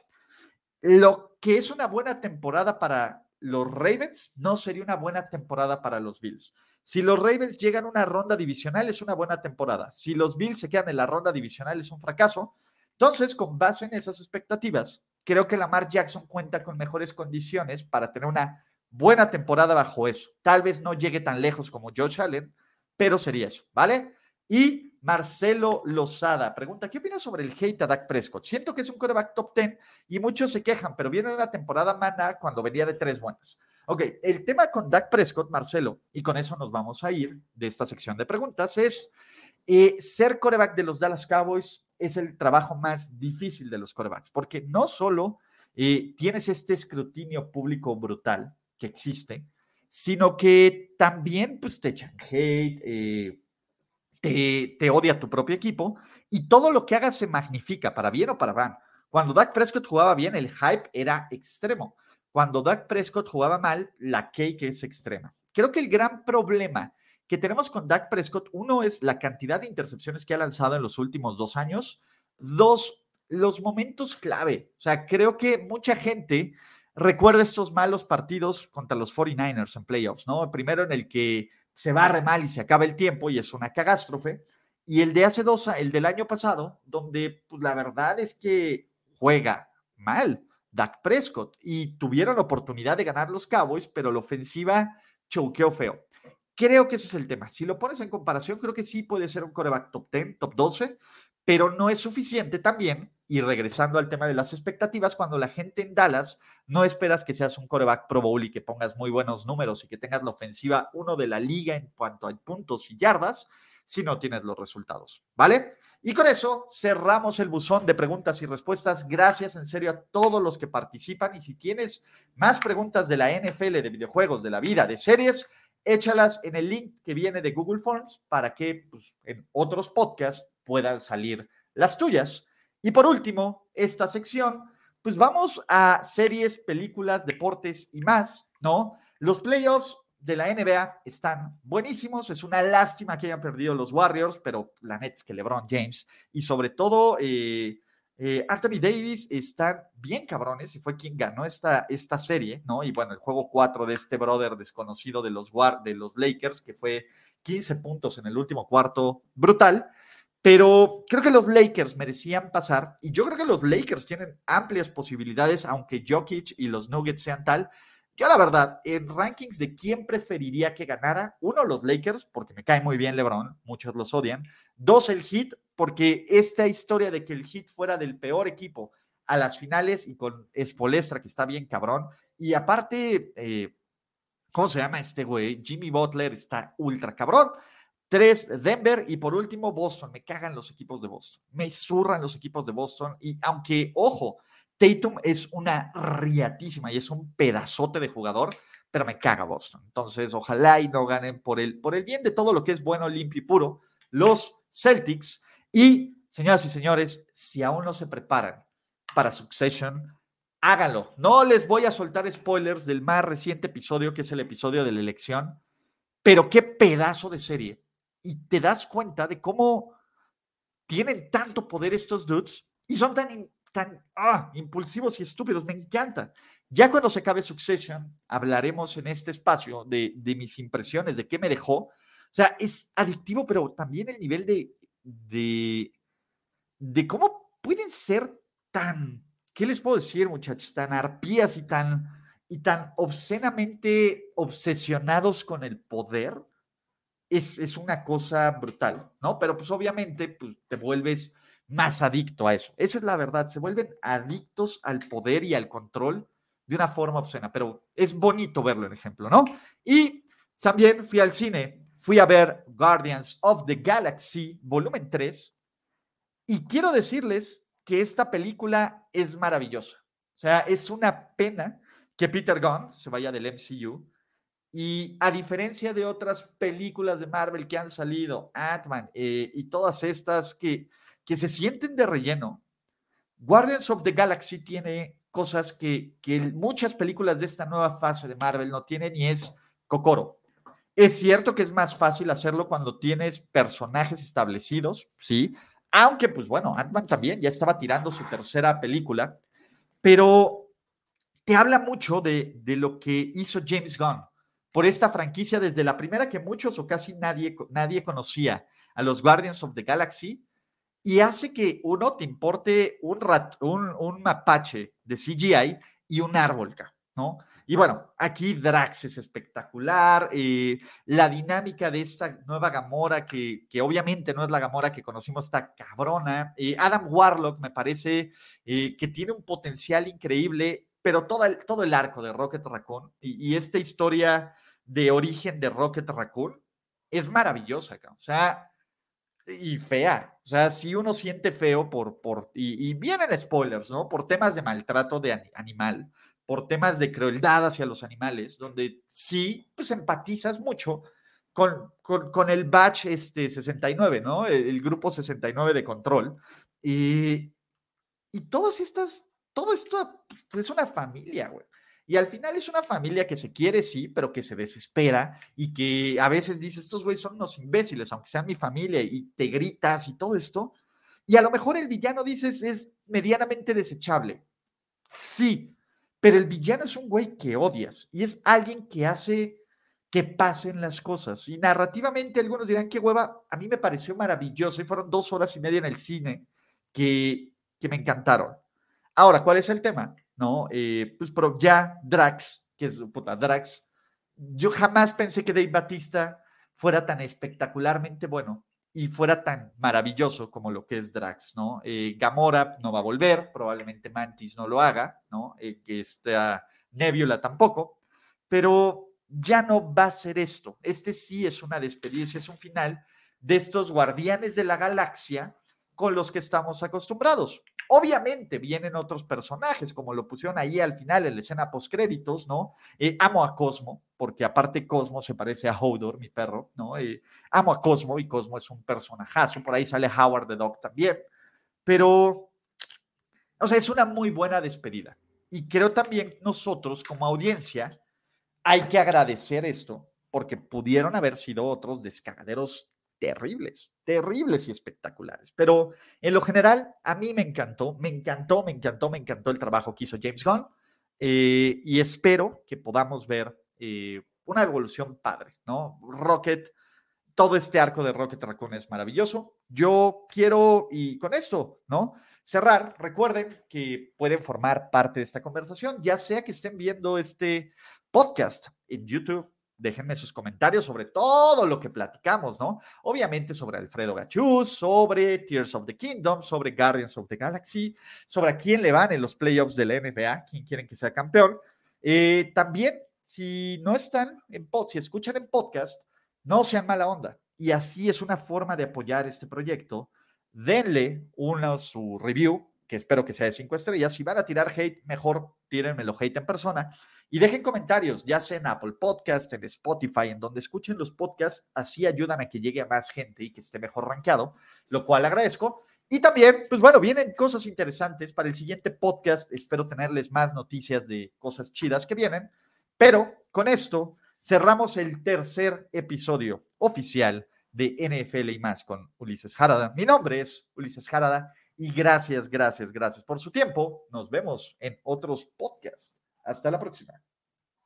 [0.81, 5.99] Lo que es una buena temporada para los Ravens no sería una buena temporada para
[5.99, 6.53] los Bills.
[6.81, 9.91] Si los Ravens llegan a una ronda divisional es una buena temporada.
[9.91, 12.55] Si los Bills se quedan en la ronda divisional es un fracaso.
[12.93, 18.11] Entonces, con base en esas expectativas, creo que Lamar Jackson cuenta con mejores condiciones para
[18.11, 20.29] tener una buena temporada bajo eso.
[20.41, 22.55] Tal vez no llegue tan lejos como Josh Allen,
[22.95, 24.15] pero sería eso, ¿vale?
[24.47, 28.45] Y Marcelo Lozada pregunta, ¿qué opinas sobre el hate a Dak Prescott?
[28.45, 29.77] Siento que es un quarterback top 10
[30.09, 33.59] y muchos se quejan, pero viene una temporada mana cuando venía de tres buenas.
[33.87, 37.67] Ok, el tema con Dak Prescott, Marcelo, y con eso nos vamos a ir de
[37.67, 39.09] esta sección de preguntas, es
[39.65, 44.29] eh, ser coreback de los Dallas Cowboys es el trabajo más difícil de los corebacks,
[44.29, 45.39] porque no solo
[45.75, 49.45] eh, tienes este escrutinio público brutal que existe,
[49.89, 53.39] sino que también pues, te echan hate, eh,
[54.77, 55.97] te, odia tu propio equipo
[56.29, 58.77] y todo lo que hagas se magnifica, para bien o para mal.
[59.09, 61.95] Cuando Dak Prescott jugaba bien, el hype era extremo.
[62.31, 65.33] Cuando Dak Prescott jugaba mal, la cake es extrema.
[65.53, 66.93] Creo que el gran problema
[67.27, 70.81] que tenemos con Dak Prescott, uno es la cantidad de intercepciones que ha lanzado en
[70.81, 72.01] los últimos dos años.
[72.37, 74.71] Dos, los momentos clave.
[74.77, 76.53] O sea, creo que mucha gente
[76.95, 80.49] recuerda estos malos partidos contra los 49ers en playoffs, ¿no?
[80.51, 83.71] Primero en el que se barre mal y se acaba el tiempo y es una
[83.71, 84.43] catástrofe.
[84.83, 88.89] Y el de hace dos, el del año pasado, donde pues, la verdad es que
[89.19, 94.99] juega mal Dak Prescott y tuvieron la oportunidad de ganar los Cowboys, pero la ofensiva
[95.29, 96.03] choqueó feo.
[96.55, 97.47] Creo que ese es el tema.
[97.47, 100.55] Si lo pones en comparación, creo que sí puede ser un coreback top 10, top
[100.55, 100.97] 12,
[101.45, 103.13] pero no es suficiente también.
[103.27, 107.33] Y regresando al tema de las expectativas, cuando la gente en Dallas no esperas que
[107.33, 110.31] seas un coreback Pro Bowl y que pongas muy buenos números y que tengas la
[110.31, 113.47] ofensiva uno de la liga en cuanto a puntos y yardas,
[113.83, 115.77] si no tienes los resultados, ¿vale?
[116.01, 119.07] Y con eso cerramos el buzón de preguntas y respuestas.
[119.07, 122.03] Gracias en serio a todos los que participan y si tienes
[122.35, 125.49] más preguntas de la NFL, de videojuegos, de la vida, de series,
[125.85, 130.47] échalas en el link que viene de Google Forms para que pues, en otros podcasts
[130.63, 132.45] puedan salir las tuyas.
[132.81, 134.63] Y por último, esta sección,
[135.01, 138.97] pues vamos a series, películas, deportes y más, ¿no?
[139.19, 142.29] Los playoffs de la NBA están buenísimos.
[142.29, 146.07] Es una lástima que hayan perdido los Warriors, pero la neta es que LeBron James
[146.31, 147.79] y sobre todo eh,
[148.17, 152.83] eh, Anthony Davis están bien cabrones y fue quien ganó esta, esta serie, ¿no?
[152.83, 155.51] Y bueno, el juego 4 de este brother desconocido de los,
[155.83, 157.05] de los Lakers, que fue
[157.43, 159.87] 15 puntos en el último cuarto, brutal.
[160.47, 164.87] Pero creo que los Lakers merecían pasar y yo creo que los Lakers tienen amplias
[164.87, 167.69] posibilidades, aunque Jokic y los Nuggets sean tal.
[168.15, 172.63] Yo la verdad, en rankings de quién preferiría que ganara, uno, los Lakers, porque me
[172.63, 174.45] cae muy bien LeBron, muchos los odian.
[174.77, 178.93] Dos, el Heat, porque esta historia de que el Heat fuera del peor equipo
[179.25, 182.05] a las finales y con Espolestra, que está bien cabrón.
[182.37, 183.75] Y aparte, eh,
[184.53, 185.61] ¿cómo se llama este güey?
[185.61, 187.49] Jimmy Butler está ultra cabrón.
[188.09, 189.05] Tres, Denver.
[189.07, 190.11] Y por último, Boston.
[190.11, 191.43] Me cagan los equipos de Boston.
[191.51, 193.15] Me zurran los equipos de Boston.
[193.19, 194.37] Y aunque, ojo,
[194.77, 198.55] Tatum es una riatísima y es un pedazote de jugador,
[198.91, 199.81] pero me caga Boston.
[199.85, 202.83] Entonces, ojalá y no ganen por el, por el bien de todo lo que es
[202.83, 205.43] bueno, limpio y puro, los Celtics.
[205.71, 208.63] Y, señoras y señores, si aún no se preparan
[209.13, 210.15] para Succession,
[210.61, 211.13] háganlo.
[211.17, 214.91] No les voy a soltar spoilers del más reciente episodio, que es el episodio de
[214.91, 215.59] la elección,
[216.21, 217.83] pero qué pedazo de serie.
[218.27, 219.93] Y te das cuenta de cómo
[220.85, 225.63] tienen tanto poder estos dudes y son tan, tan ah, impulsivos y estúpidos.
[225.63, 226.33] Me encanta.
[226.69, 231.39] Ya cuando se acabe Succession, hablaremos en este espacio de, de mis impresiones, de qué
[231.39, 231.75] me dejó.
[231.75, 231.91] O
[232.29, 235.93] sea, es adictivo, pero también el nivel de, de,
[236.79, 238.29] de cómo pueden ser
[238.71, 240.73] tan, ¿qué les puedo decir, muchachos?
[240.73, 242.09] Tan arpías y tan,
[242.49, 246.35] y tan obscenamente obsesionados con el poder,
[247.29, 249.37] es, es, una cosa brutal, ¿no?
[249.37, 251.33] Pero pues obviamente pues, te vuelves
[251.67, 252.73] más adicto a eso.
[252.77, 256.27] Esa es la verdad, se vuelven adictos al poder y al control
[256.65, 259.45] de una forma obscena, pero es bonito verlo en ejemplo, ¿no?
[259.83, 260.25] Y
[260.59, 265.55] también fui al cine, fui a ver Guardians of the Galaxy, volumen 3,
[266.47, 269.97] y quiero decirles que esta película es maravillosa.
[270.35, 271.81] O sea, es una pena
[272.15, 274.09] que Peter Gunn se vaya del MCU.
[274.71, 280.03] Y a diferencia de otras películas de Marvel que han salido, Ant-Man eh, y todas
[280.03, 280.89] estas que,
[281.25, 282.61] que se sienten de relleno,
[283.37, 288.35] Guardians of the Galaxy tiene cosas que, que muchas películas de esta nueva fase de
[288.35, 289.55] Marvel no tienen y es
[289.87, 290.39] Kokoro.
[290.95, 295.55] Es cierto que es más fácil hacerlo cuando tienes personajes establecidos, sí,
[295.91, 299.39] aunque, pues bueno, Ant-Man también ya estaba tirando su tercera película,
[300.01, 300.67] pero
[301.43, 304.21] te habla mucho de, lo que hizo James Gunn
[304.77, 309.23] por esta franquicia desde la primera que muchos o casi nadie, nadie conocía a los
[309.23, 310.45] Guardians of the Galaxy
[311.01, 316.37] y hace que uno te importe un, rat, un, un mapache de CGI y un
[316.37, 316.75] árbol,
[317.15, 317.39] ¿no?
[317.65, 320.29] Y bueno, aquí Drax es espectacular.
[320.31, 325.01] Eh, la dinámica de esta nueva Gamora, que, que, obviamente no es la Gamora que
[325.01, 326.53] conocimos, está cabrona.
[326.55, 328.31] Eh, Adam Warlock me parece
[328.63, 333.13] eh, que tiene un potencial increíble, pero todo el, todo el arco de Rocket Raccoon
[333.21, 334.53] y, esta historia
[334.87, 336.61] de origen de Rocket Raccoon
[337.11, 337.99] es maravillosa.
[338.11, 338.71] O sea,
[339.45, 340.37] y fea.
[340.43, 344.09] O sea, si uno siente feo por, por y, y, vienen spoilers, ¿no?
[344.09, 346.11] Por temas de maltrato de animal,
[346.45, 351.03] por temas de crueldad hacia los animales, donde sí, pues empatizas mucho
[351.51, 354.45] con, con, el batch este 69, ¿no?
[354.45, 356.37] El, grupo 69 de control.
[356.81, 357.51] Y,
[358.31, 361.65] y todas estas, todo esto pues, es una familia, güey.
[362.07, 365.73] Y al final es una familia que se quiere, sí, pero que se desespera y
[365.73, 369.47] que a veces dice, estos güeyes son unos imbéciles, aunque sean mi familia, y te
[369.47, 370.71] gritas y todo esto.
[371.25, 374.41] Y a lo mejor el villano, dices, es medianamente desechable.
[375.09, 375.75] Sí,
[376.21, 379.61] pero el villano es un güey que odias y es alguien que hace
[380.09, 381.47] que pasen las cosas.
[381.49, 385.55] Y narrativamente algunos dirán que hueva, a mí me pareció maravilloso y fueron dos horas
[385.57, 386.47] y media en el cine
[386.93, 388.55] que, que me encantaron.
[389.15, 390.15] Ahora, ¿cuál es el tema?
[390.37, 393.85] No, eh, pues pero ya Drax, que es puta Drax,
[394.35, 396.41] yo jamás pensé que Dave Batista
[396.73, 401.81] fuera tan espectacularmente bueno y fuera tan maravilloso como lo que es Drax, ¿no?
[401.83, 405.55] Eh, Gamora no va a volver, probablemente Mantis no lo haga, ¿no?
[405.59, 408.01] Eh, que esta Nebula tampoco,
[408.47, 410.77] pero ya no va a ser esto.
[410.81, 413.03] Este sí es una despedida, es un final
[413.39, 415.55] de estos guardianes de la galaxia
[415.97, 417.63] con los que estamos acostumbrados.
[417.89, 422.75] Obviamente vienen otros personajes, como lo pusieron ahí al final en la escena postcréditos, ¿no?
[422.99, 426.97] Eh, amo a Cosmo, porque aparte Cosmo se parece a Hodor, mi perro, ¿no?
[426.97, 430.79] Eh, amo a Cosmo y Cosmo es un personajazo, por ahí sale Howard the Dog
[430.79, 431.17] también,
[431.83, 432.51] pero,
[433.59, 435.17] o sea, es una muy buena despedida.
[435.49, 437.89] Y creo también nosotros como audiencia
[438.63, 445.51] hay que agradecer esto, porque pudieron haber sido otros descagaderos terribles, terribles y espectaculares.
[445.51, 445.91] Pero
[446.21, 449.93] en lo general, a mí me encantó, me encantó, me encantó, me encantó el trabajo
[449.93, 450.65] que hizo James Gunn
[451.19, 455.99] eh, y espero que podamos ver eh, una evolución padre, ¿no?
[456.01, 456.69] Rocket
[457.37, 459.57] todo este arco de Rocket Raccoon es maravilloso.
[459.69, 462.15] Yo quiero, y con esto, ¿no?
[462.43, 467.73] Cerrar, recuerden que pueden formar parte de esta conversación, ya sea que estén viendo este
[468.09, 472.79] podcast en YouTube, déjenme sus comentarios sobre todo lo que platicamos, ¿no?
[473.03, 478.51] Obviamente sobre Alfredo Gachuz, sobre Tears of the Kingdom, sobre Guardians of the Galaxy, sobre
[478.51, 481.57] a quién le van en los playoffs de la NBA, quién quieren que sea campeón.
[482.01, 486.01] Eh, también, si no están en pod, si escuchan en podcast,
[486.43, 487.37] no sean mala onda.
[487.57, 490.09] Y así es una forma de apoyar este proyecto.
[490.51, 494.13] Denle una su review, que espero que sea de cinco estrellas.
[494.13, 496.97] Si van a tirar hate, mejor tírenmelo hate en persona.
[497.29, 501.67] Y dejen comentarios, ya sea en Apple Podcast, en Spotify, en donde escuchen los podcasts,
[501.73, 504.55] así ayudan a que llegue a más gente y que esté mejor rankeado,
[504.87, 505.83] lo cual agradezco.
[506.07, 509.51] Y también, pues bueno, vienen cosas interesantes para el siguiente podcast.
[509.51, 512.49] Espero tenerles más noticias de cosas chidas que vienen.
[512.97, 519.93] Pero con esto cerramos el tercer episodio oficial de NFL y más con Ulises Jarada.
[519.97, 524.07] Mi nombre es Ulises Jarada y gracias, gracias, gracias por su tiempo.
[524.11, 526.23] Nos vemos en otros podcasts.
[526.43, 527.13] Hasta la próxima.